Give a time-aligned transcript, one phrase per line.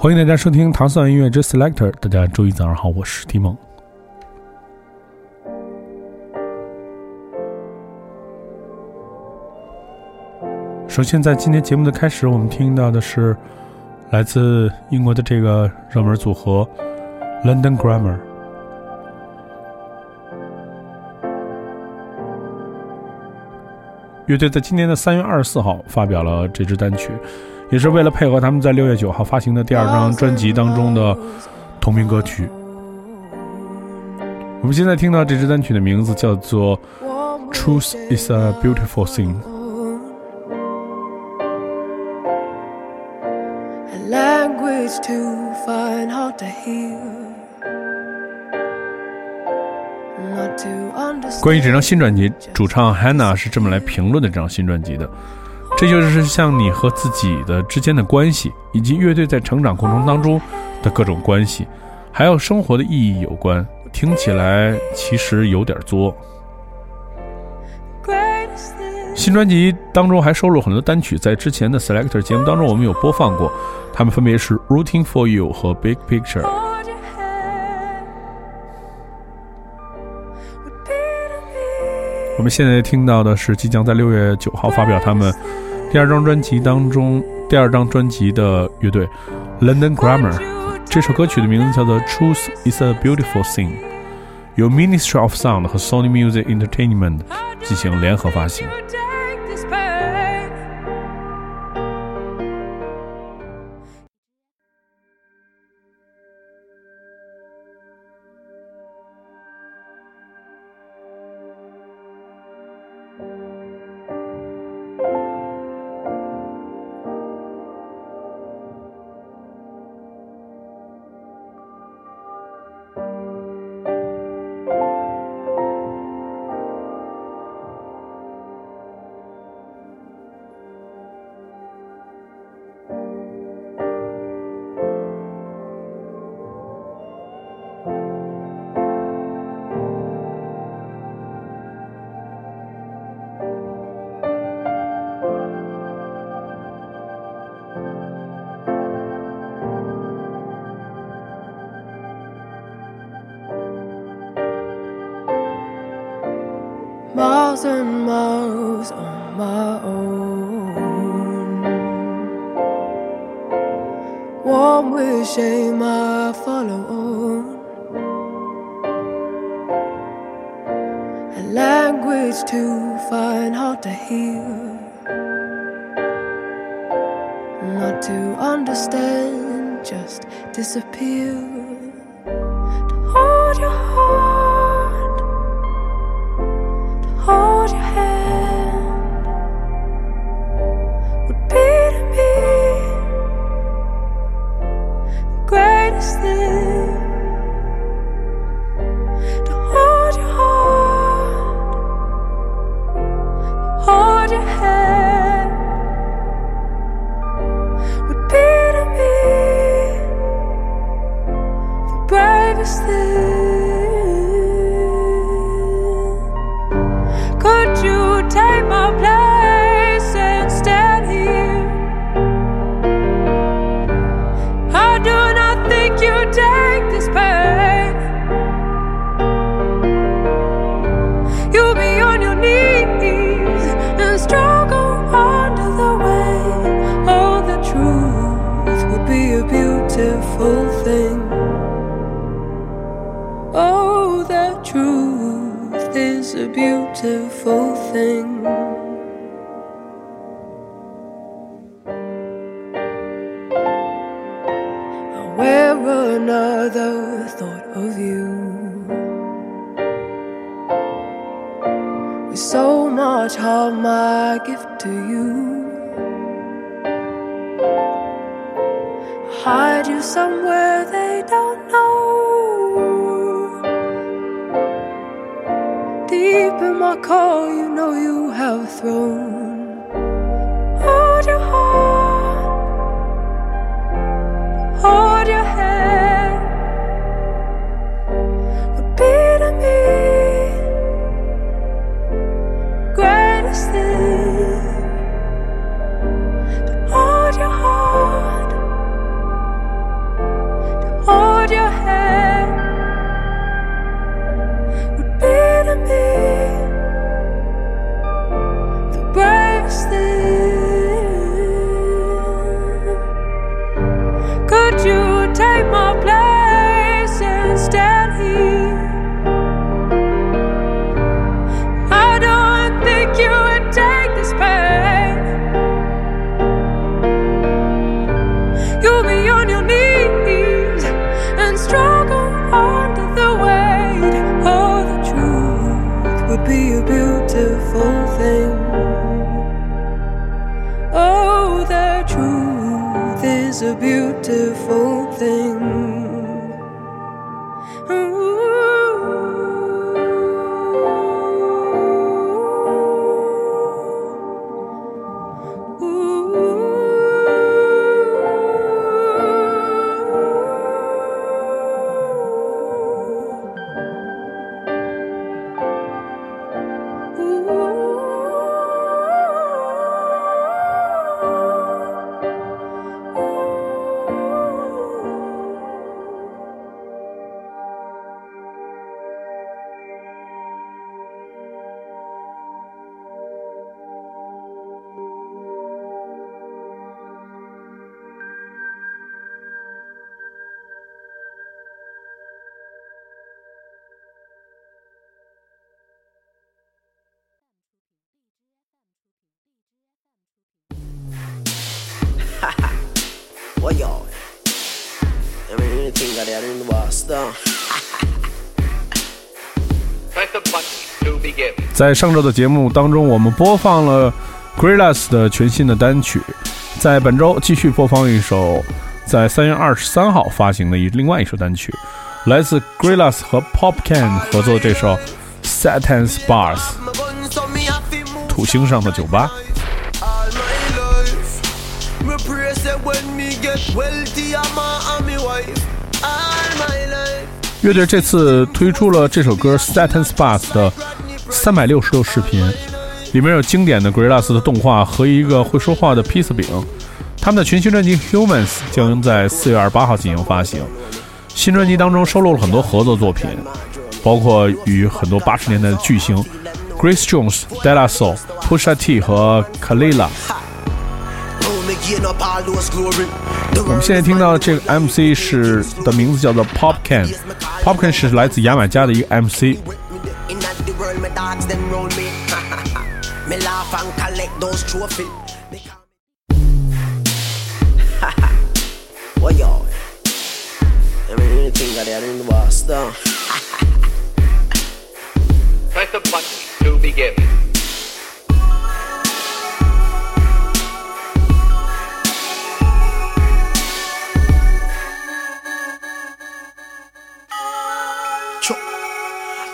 [0.00, 1.90] 欢迎大家收听《糖蒜音乐之 Selector》。
[1.98, 3.56] 大家周一早上好，我是蒂梦。
[10.86, 13.36] 首先，在今天节目的开始，我们听到的是
[14.10, 16.64] 来自英国的这个热门组合
[17.44, 18.18] London Grammar
[24.26, 27.10] 乐队，在今年的三月二十四号发表了这支单曲，
[27.70, 31.16] 也是为了配合他们在六月九号发行的第二张专辑当中的
[31.80, 32.48] 同名歌曲。
[34.60, 36.76] 我们现在听到这支单曲的名字叫做
[37.52, 39.34] 《Truth Is a Beautiful Thing》。
[51.42, 55.08] 关于这张新专辑，主唱 Hannah 是这么来评论的：这张新专辑的，
[55.78, 60.40] 这就是像你和自己的之间的关系，以及乐队在成长过程当中
[60.82, 61.68] 的各种关系，
[62.10, 63.64] 还有生活的意义有关。
[63.92, 66.12] 听起来其实有点作。
[69.14, 73.52] 新专辑当中还收录很多单曲，在之前的 Selector 节目当中我们有播放过，
[73.92, 76.42] 他们分别是 Rooting for You 和 Big Picture。
[82.36, 85.32] 我们现在听到的是即将在六月九号发表他们
[85.90, 89.08] 第二张专辑当中第二张专辑的乐队
[89.60, 90.38] London Grammar。
[90.84, 93.68] 这首歌曲的名字叫做《Truth Is a Beautiful Thing》，
[94.56, 97.20] 由 Ministry of Sound 和 Sony Music Entertainment
[97.62, 98.66] 进行联合发行。
[157.64, 160.74] Miles and miles on my own.
[164.44, 167.58] Warm with shame, I follow on.
[171.36, 174.44] A language to find hard to hear.
[177.78, 181.27] Not to understand, just disappear.
[271.28, 271.84] Don't know.
[276.08, 278.66] Deep in my core, you know you have a
[337.38, 338.50] beautiful thing.
[340.92, 345.47] Oh, the truth is a beautiful thing.
[411.04, 411.52] To begin.
[411.72, 414.12] 在上周的节目当中，我们播放了
[414.58, 416.20] Gorillaz 的全新的单曲，
[416.80, 418.62] 在本周继续播放一首
[419.06, 421.72] 在三月二十三号发行的一另外一首单曲，
[422.26, 424.98] 来自 Gorillaz 和 Popcan 合作的这首
[425.44, 426.60] Satan's Bars
[428.28, 429.30] 土星上的酒吧。
[437.60, 440.72] 乐队这次推出了这首歌 Satan's Bars 的
[441.28, 442.40] 三百六十六视频，
[443.12, 446.46] 里面有经典的 Gorillaz 的动画和一个会说话的披萨饼。
[447.20, 450.62] 他们的全新专辑 Humans 将在四月二十八号进行发行。
[451.34, 453.28] 新专辑当中收录了很多合作作品，
[454.02, 456.16] 包括与很多八十年代的巨星
[456.78, 460.08] Grace Jones、Dela So、Pusha T 和 Kalila。
[463.56, 467.06] 我们现在听到的这个 MC 是的名字叫做 Popcan。
[467.62, 469.58] Popcan 是来自牙买加的一个 MC。
[470.28, 471.46] In the world, my dogs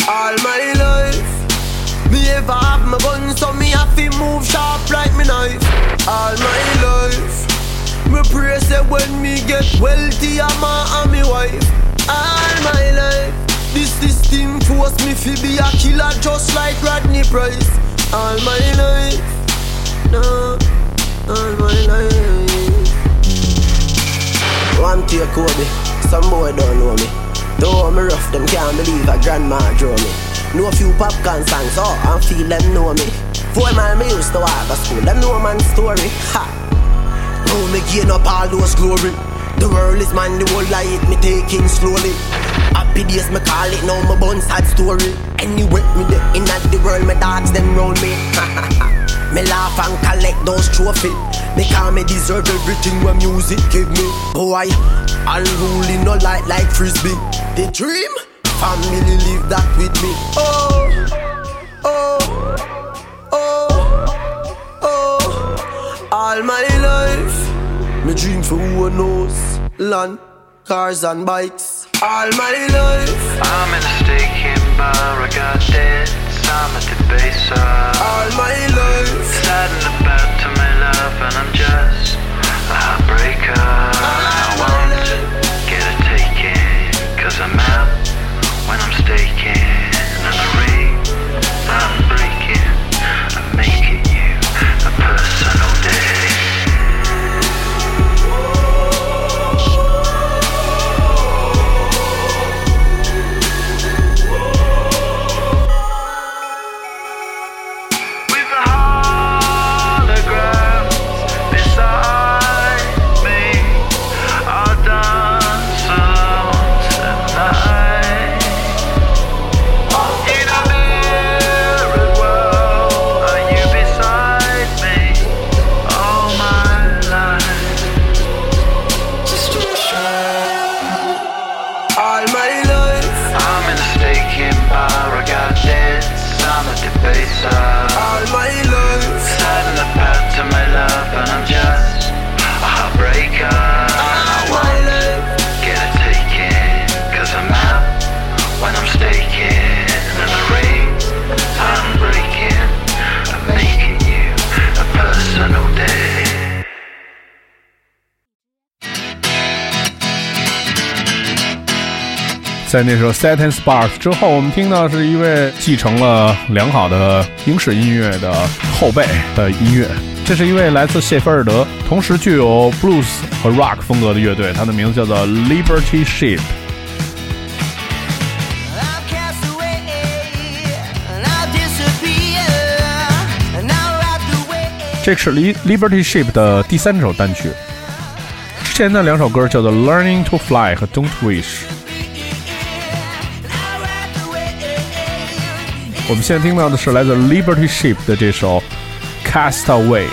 [0.06, 5.16] All my life, me ever have my gun, so me have to move sharp like
[5.16, 5.64] me knife.
[6.06, 7.48] All my life,
[8.12, 11.64] me pray say when me get wealthy, I'm a and me wife.
[12.06, 13.32] All my life,
[13.72, 17.70] this system force me to be a killer just like Rodney Price.
[18.12, 19.24] All my life,
[20.12, 20.58] no,
[21.32, 22.84] all my life.
[24.78, 25.64] One take Kobe,
[26.10, 27.23] some boy don't know me.
[27.64, 30.12] Though me rough, them can't believe a grandma draw me.
[30.52, 33.08] Know a few popcorn songs, oh, and feel them know me.
[33.56, 36.12] Four man me used to walk to school, them know man story.
[36.36, 36.44] Ha!
[37.48, 39.16] Now me gain up all those glory.
[39.56, 42.12] The world is mine, the whole life me taking slowly.
[42.76, 45.16] Happy days me call it, now my bun sad story.
[45.40, 48.12] Anyway, me the in the world, my dogs them roll me.
[49.32, 51.16] me laugh and collect those trophies.
[51.56, 54.04] Because me deserve everything when music give me.
[54.36, 57.16] Boy, i Unruly, no light like frisbee.
[57.54, 58.10] The dream,
[58.58, 60.10] family live that with me.
[60.34, 61.06] Oh,
[61.84, 62.18] oh,
[63.30, 66.08] oh, oh.
[66.10, 70.18] All my life, me dream for who knows land,
[70.64, 71.86] cars and bikes.
[72.02, 77.52] All my life, I'm in a staking bar, I got debts, I'm at the base
[77.52, 79.30] of all my life.
[79.46, 83.54] Sad and bad to my love, and I'm just a heartbreaker.
[83.56, 84.43] Ah.
[162.74, 168.34] 在那首《Satin Sparks》之后，我们听到是一位继承了良好的英式音乐的
[168.80, 169.88] 后辈的音乐。
[170.24, 173.06] 这是一位来自谢菲尔德，同时具有 blues
[173.40, 176.40] 和 rock 风格的乐队，它的名字叫做 Liberty Ship。
[185.04, 187.52] 这是 Liberty Ship 的第三首单曲。
[188.64, 191.44] 之前的两首歌叫做《Learning to Fly》和《Don't Wish》。
[196.09, 198.61] 我们现在听到的是来自 Liberty Ship 的这首《
[199.27, 200.07] Castaway》。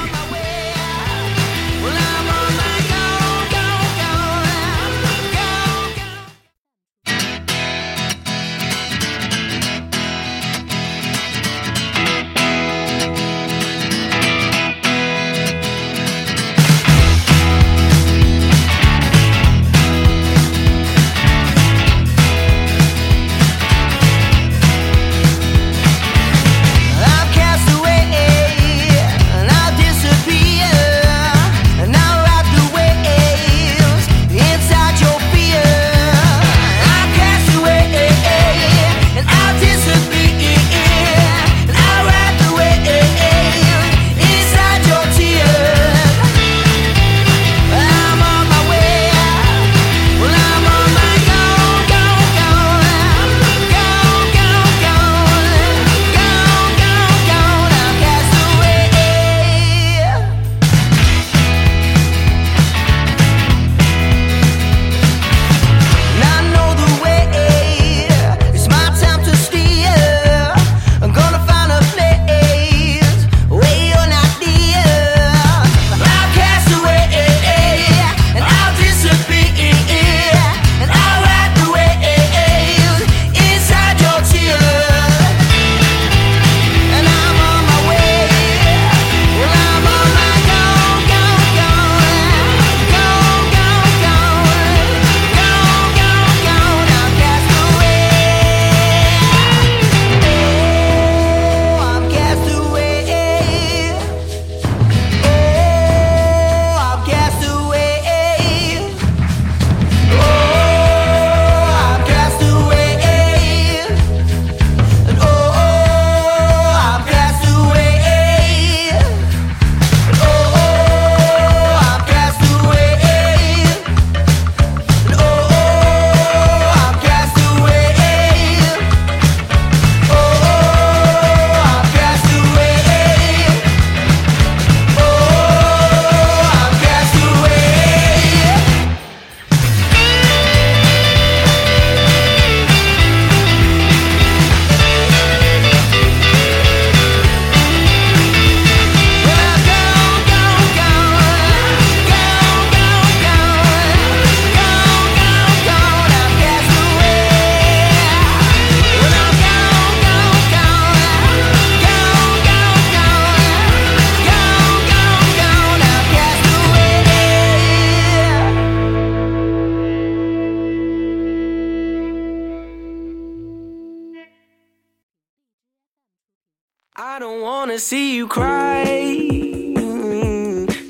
[178.21, 178.83] You cry.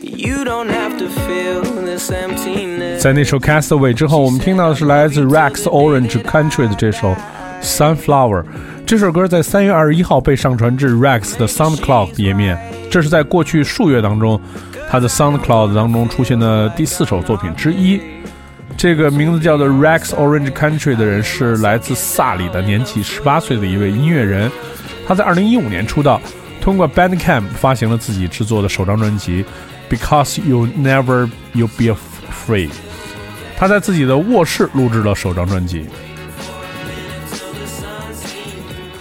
[0.01, 3.00] You don't have to feel this emptiness.
[3.00, 7.15] 在那首《Castaway》之后，我们听到的是来自 Rex Orange Country 的这首
[7.63, 8.43] 《Sunflower》。
[8.85, 12.59] 这首歌在三月二十一号被上传至 Rex 的 SoundCloud 页面，
[12.89, 14.38] 这是在过去数月当中，
[14.89, 18.01] 他的 SoundCloud 当中出现的第四首作品之一。
[18.75, 24.51] 这个名字叫做 Rex Orange Country 的人是来自萨里的，年仅十八岁的一位音乐人。
[25.07, 26.21] 他在二零一五年出道，
[26.61, 29.43] 通过 Bandcamp 发行了自己制作的首张专辑
[29.93, 31.85] 《Because You Never You Be
[32.47, 32.69] Free》。
[33.57, 35.85] 他在自己的卧室录制了首张专辑。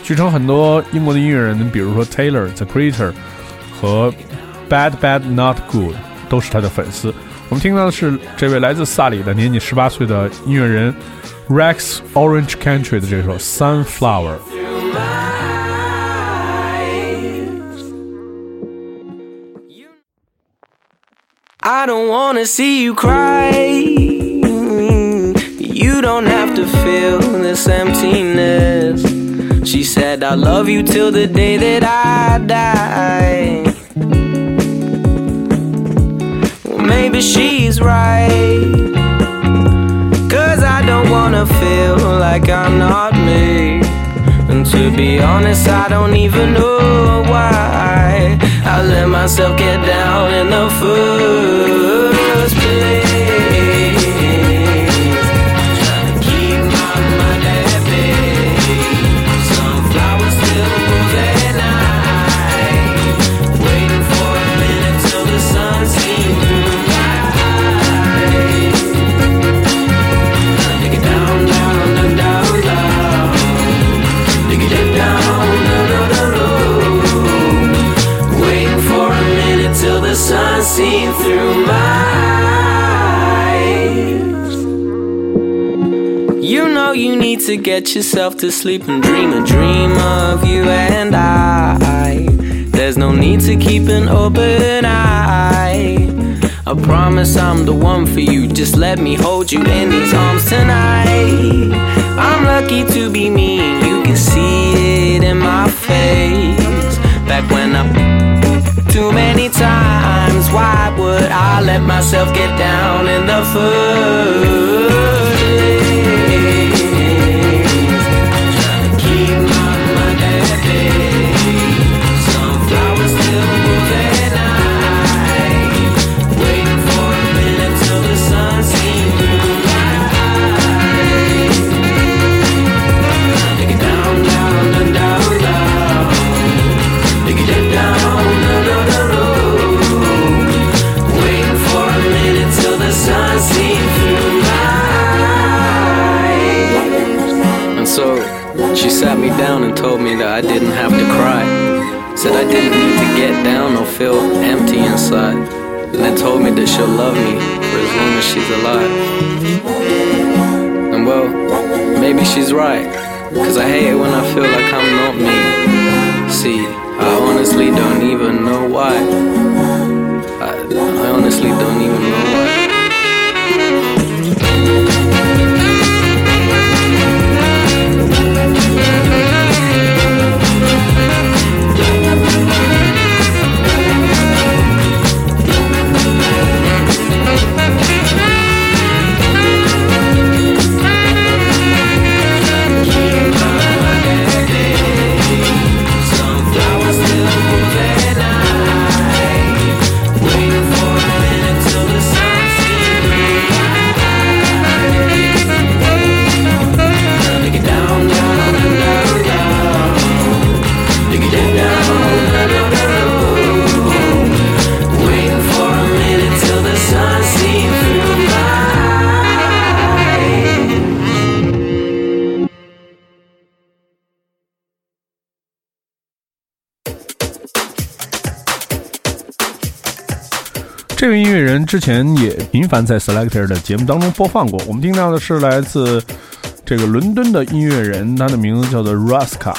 [0.02, 3.12] 据称，很多英国的音乐人，比如说 Taylor、The Creator
[3.80, 4.12] 和
[4.68, 5.94] Bad Bad Not Good，
[6.28, 7.14] 都是他的粉丝。
[7.48, 10.94] 我们听到的是这位来自萨里的年仅十八岁的音乐人
[11.48, 13.38] Rex Orange Country 的这首
[13.84, 14.36] 《Sunflower》。
[21.62, 23.50] I don't wanna see you cry.
[25.60, 29.02] You don't have to feel this emptiness.
[29.68, 33.62] She said, I love you till the day that I die.
[36.64, 38.72] Well, maybe she's right.
[40.30, 43.82] Cause I don't wanna feel like I'm not me.
[44.48, 47.59] And to be honest, I don't even know why
[48.64, 51.89] I let myself get down in the first
[87.40, 92.26] need to get yourself to sleep and dream a dream of you and I.
[92.66, 96.08] There's no need to keep an open eye.
[96.66, 98.46] I promise I'm the one for you.
[98.46, 101.72] Just let me hold you in these arms tonight.
[102.18, 106.98] I'm lucky to be me, you can see it in my face.
[107.26, 107.84] Back when I
[108.90, 115.19] too many times, why would I let myself get down in the first
[149.40, 151.42] down and told me that I didn't have to cry.
[152.14, 154.20] Said I didn't need to get down or feel
[154.52, 155.40] empty inside.
[155.92, 157.34] And then told me that she'll love me
[157.68, 158.92] for as long as she's alive.
[160.94, 161.26] And well,
[162.04, 162.84] maybe she's right.
[163.32, 165.36] Cause I hate it when I feel like I'm not me.
[166.40, 166.60] See,
[167.08, 168.94] I honestly don't even know why.
[170.48, 170.50] I,
[171.04, 172.39] I honestly don't even know why.
[231.70, 234.60] 之前也频繁在 Selector 的节目当中播放过。
[234.66, 236.02] 我们听到的是来自
[236.66, 239.54] 这个伦敦的音乐人，他的名字叫做 Ruska。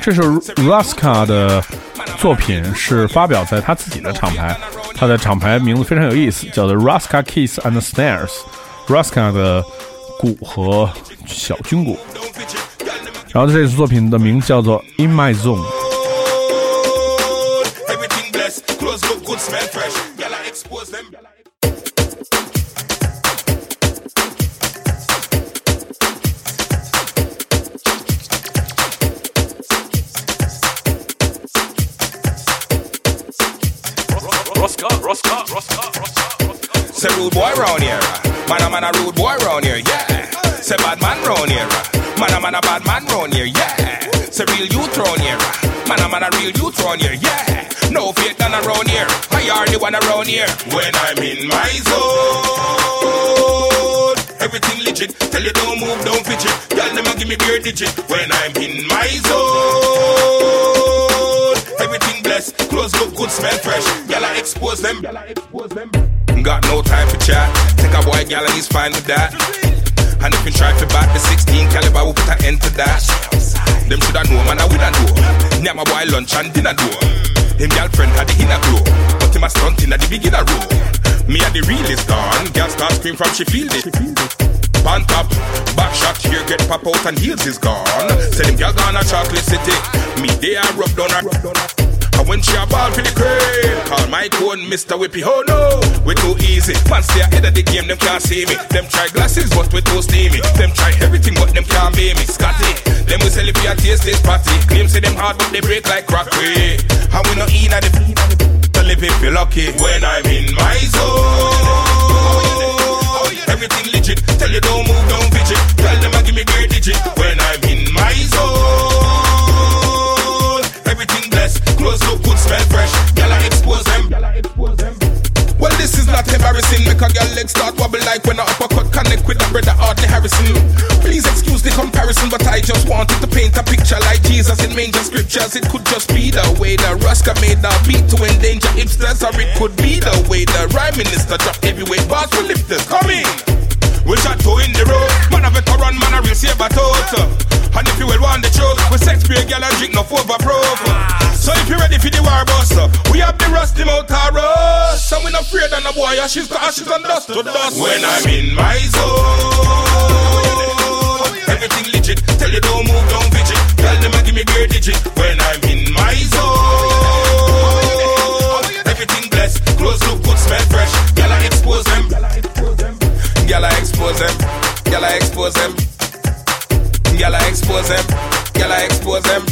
[0.00, 1.62] 这首 Ruska 的
[2.16, 4.56] 作品是发表在他自己的厂牌
[4.94, 8.32] 他的厂牌名字非常有意思，叫做 Raska Keys and Snares。
[8.86, 9.62] Raska 的
[10.18, 10.90] 鼓和
[11.26, 11.96] 小军鼓。
[13.28, 15.62] 然后这次作品的名字叫做 In My Zone。
[17.88, 19.94] Everything blessed, clothes look good, smell fresh.
[20.16, 21.06] Girl, I expose them.
[36.92, 38.25] Say rude boy round here.
[38.48, 40.30] Man a man a rude boy round here, yeah.
[40.62, 41.66] Say bad man round here.
[41.68, 41.82] Ah.
[42.20, 43.74] Man a man a bad man round here, yeah.
[44.30, 45.36] Say real youth round here.
[45.40, 45.84] Ah.
[45.88, 47.66] Man a man a real youth round here, yeah.
[47.90, 49.06] No fake done around here.
[49.34, 50.46] I are the one around here.
[50.70, 52.46] When I'm in my zone,
[54.38, 55.18] everything legit.
[55.18, 56.54] Tell you don't move, don't fidget.
[56.70, 57.90] Girl, them give me beer digit.
[58.06, 60.38] When I'm in my zone,
[61.82, 62.56] everything blessed.
[62.70, 63.86] Clothes look good, smell fresh.
[64.14, 65.04] I expose them.
[65.04, 65.90] I expose them.
[66.46, 67.50] Got no time for chat.
[67.74, 69.34] Take a boy, gal, and he's fine with that.
[70.22, 71.42] And if you try to bat the 16
[71.74, 73.02] caliber, we'll put an end to that.
[73.90, 75.10] Them shoulda know, man, I woulda know.
[75.58, 76.86] Near my boy lunch and dinner do.
[77.58, 78.78] Him girlfriend had the inner glow,
[79.18, 80.62] but him a stunt in at the beginner row.
[81.26, 82.46] Me at the realest gone.
[82.54, 83.90] Girl start scream from she feel it.
[84.86, 85.26] Pan top,
[85.74, 87.82] back shot here, get pop out and heels is gone.
[88.30, 89.74] Say them girl gone a chocolate city.
[90.22, 91.85] Me they are rub down her.
[92.26, 94.98] When she a ball for the crane, call my code Mr.
[94.98, 95.22] Whippy.
[95.24, 96.74] Oh no, we too easy.
[96.90, 98.56] Man stay ahead of the game, them can't see me.
[98.70, 100.40] Them try glasses, but we too steamy.
[100.58, 102.24] Them try everything, but them can't be me.
[102.26, 102.74] Scotty,
[103.06, 104.50] them we sell it for your taste this party.
[104.66, 106.50] Claim say them hard, but they break like crockery.
[106.54, 106.76] Eh.
[107.14, 109.72] How we not in at the live if you're lucky.
[109.78, 111.85] When I'm in my zone,
[133.66, 135.56] picture like Jesus in major scriptures.
[135.56, 139.34] It could just be the way the Raska made the beat to endanger hipsters, or
[139.34, 142.86] it could be the way the rhyme minister drop heavyweight bars for lifters.
[142.86, 143.26] Coming!
[143.26, 143.56] in.
[144.06, 145.10] We shot two in the road.
[145.34, 147.26] Man a veteran, man a real saber total.
[147.76, 150.38] And if you will want the truth, we sex pay girl and drink no over
[150.40, 150.78] proof.
[151.34, 152.72] So if you ready for the war bus,
[153.12, 155.12] we have the rusty motor rush.
[155.12, 157.82] And we not afraid of no boy, ashes to ashes and dust to dust.
[157.82, 160.65] When I'm in my zone,
[161.48, 162.18] everything legit.
[162.38, 163.58] Tell you don't move, don't fidget.
[163.76, 164.96] Tell them I give me beer digit.
[165.16, 166.46] When I'm in my zone,
[168.86, 169.64] everything blessed.
[169.78, 170.92] Clothes look good, smell fresh.
[171.14, 172.08] Girl, I expose them.
[172.08, 174.34] Girl, I expose them.
[174.84, 175.72] Girl, I expose them.
[177.20, 178.04] Girl, I expose them.
[178.54, 179.44] Girl, I expose them.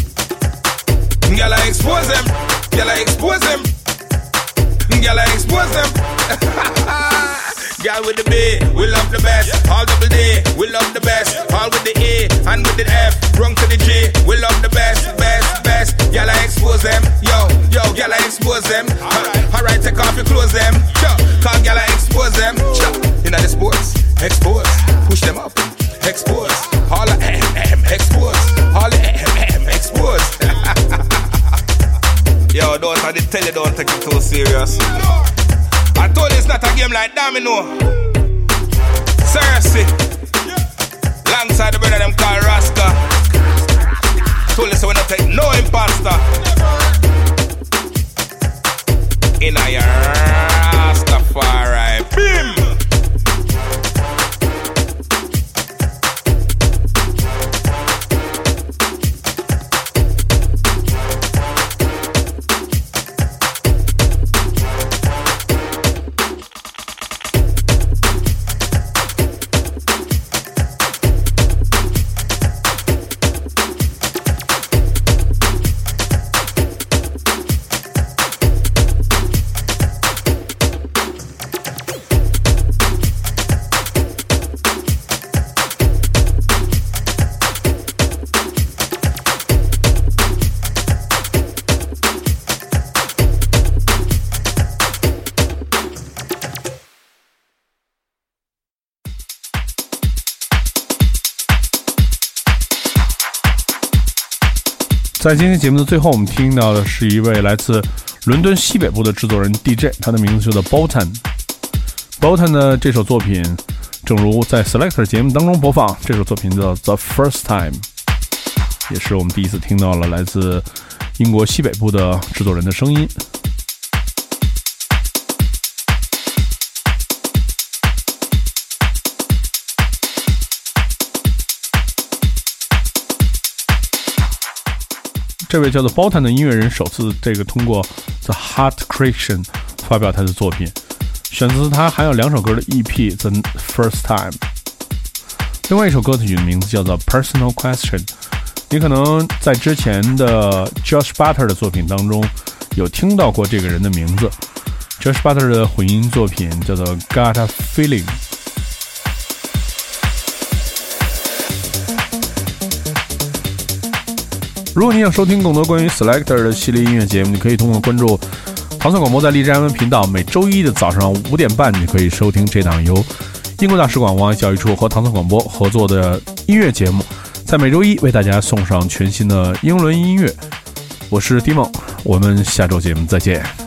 [1.37, 2.25] Girl, I expose them.
[2.71, 3.63] Girl, I expose them.
[5.03, 7.11] Girl, I expose them.
[7.85, 9.53] Girl with the B, we love the best.
[9.69, 11.37] All double D, we love the best.
[11.53, 14.73] All with the E and with the F, wrong to the G, we love the
[14.73, 15.93] best, best, best.
[16.09, 17.05] Girl, I expose them.
[17.21, 18.89] Yo, yo, girl, I expose them.
[19.53, 20.73] Alright, take off your clothes, them.
[21.05, 21.13] Yo,
[21.45, 22.57] call girl, I expose them.
[22.57, 22.89] Yo,
[23.29, 24.65] in the sports, expose,
[25.05, 25.53] push them up,
[26.09, 26.57] expose.
[26.89, 28.41] All the M, expose.
[28.73, 30.25] All the M, expose.
[32.49, 34.81] Yo, don't I did tell you don't take it too serious.
[35.97, 37.63] I told you it's not a game like domino.
[39.25, 39.85] Seriously.
[41.27, 42.87] Alongside the brother them called Raska.
[44.55, 46.17] Told you so we not take no imposter.
[49.45, 49.79] In a
[50.95, 52.03] Rastafari.
[52.15, 52.64] Bim!
[105.25, 107.83] 在今天节目的最后，我们听到的是一位来自
[108.27, 111.09] 伦敦西北部的制作人 DJ，他的名字叫做 Bolton。
[112.21, 113.43] Bolton 的这首作品，
[114.05, 117.73] 正如在 Selector 节目当中播放，这首作品叫 The First Time，
[118.91, 120.63] 也是我们第一次听到了来自
[121.17, 123.09] 英国西北部的制作人的声音。
[135.55, 137.81] 这位叫做 Bolton 的音乐人首次这个通过
[138.25, 139.45] The Heart Creation
[139.87, 140.69] 发表他的作品，
[141.31, 144.33] 选择他还有两首歌的 EP The First Time。
[145.69, 148.03] 另外一首歌曲的名字叫做 Personal Question。
[148.69, 152.27] 你可能在之前的 Josh Butter 的作品当中
[152.75, 154.29] 有听到过这个人的名字。
[155.01, 158.03] Josh Butter 的混音作品叫做 Got a Feeling。
[164.75, 168.19] 如果你想收听更多关于 Selector 的系列音乐节目，你可以通过关注
[168.79, 173.03] 唐宋广播在荔枝 FM 频道，每周一的早上五点半，你可以收听这档由
[173.61, 177.05] 英国大使馆文化教育处和唐宋广播合作的音乐节目，
[177.47, 180.31] 在每周一为大家送上全新的英伦音乐。
[181.09, 183.64] 我是 Dimon，我们下周节目再见。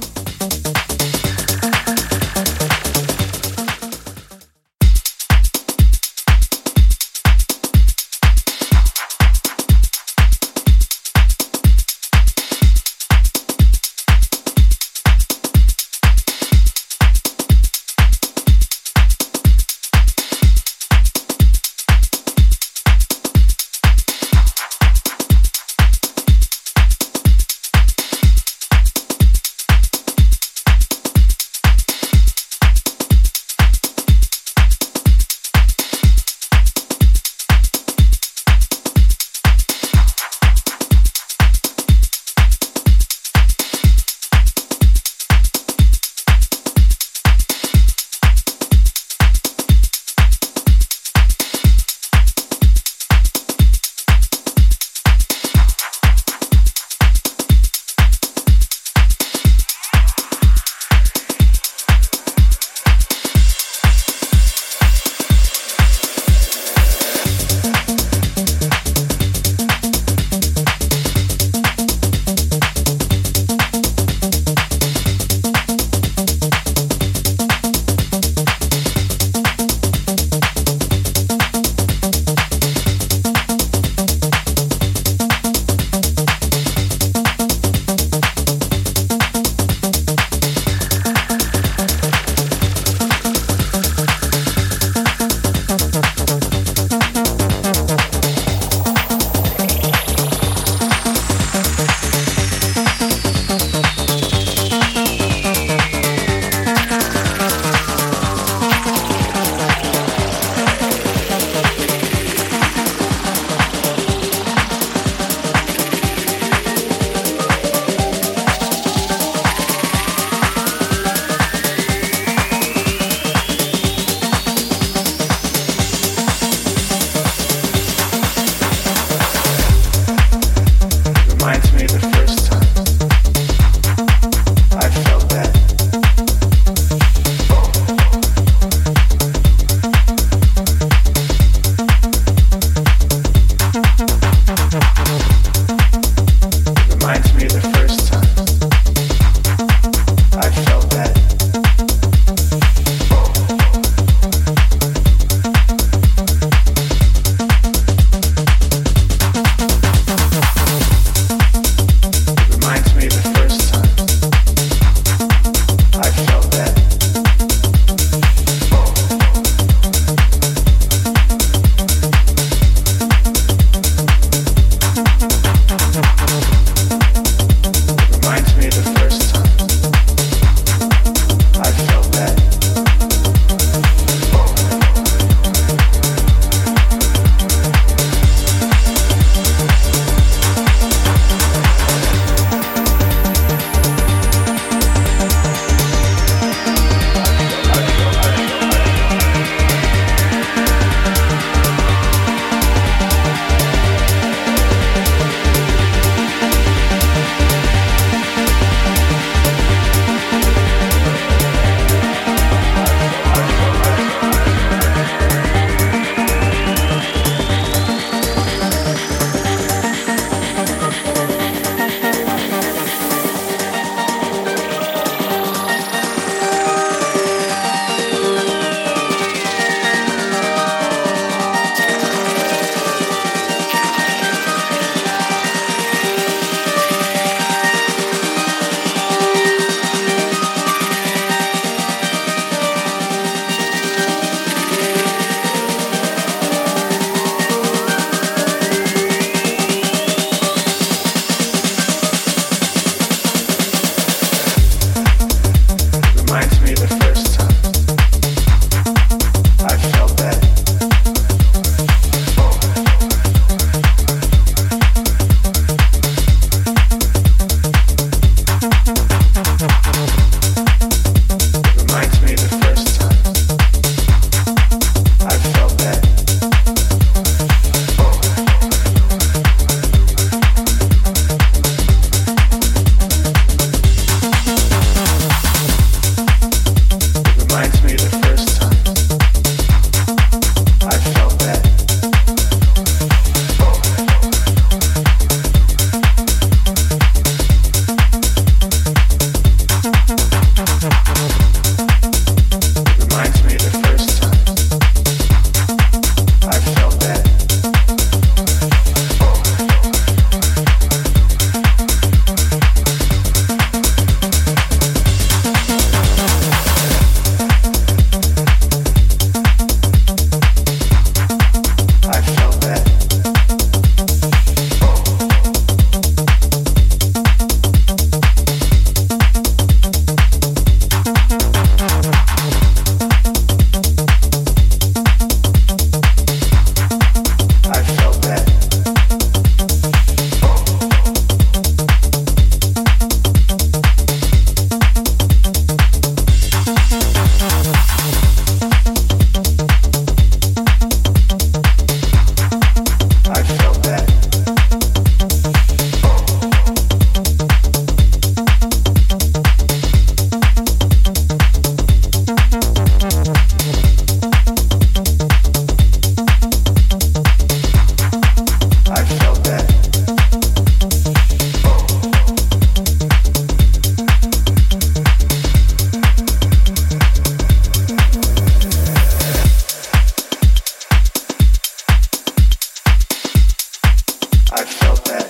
[384.50, 385.27] I felt that.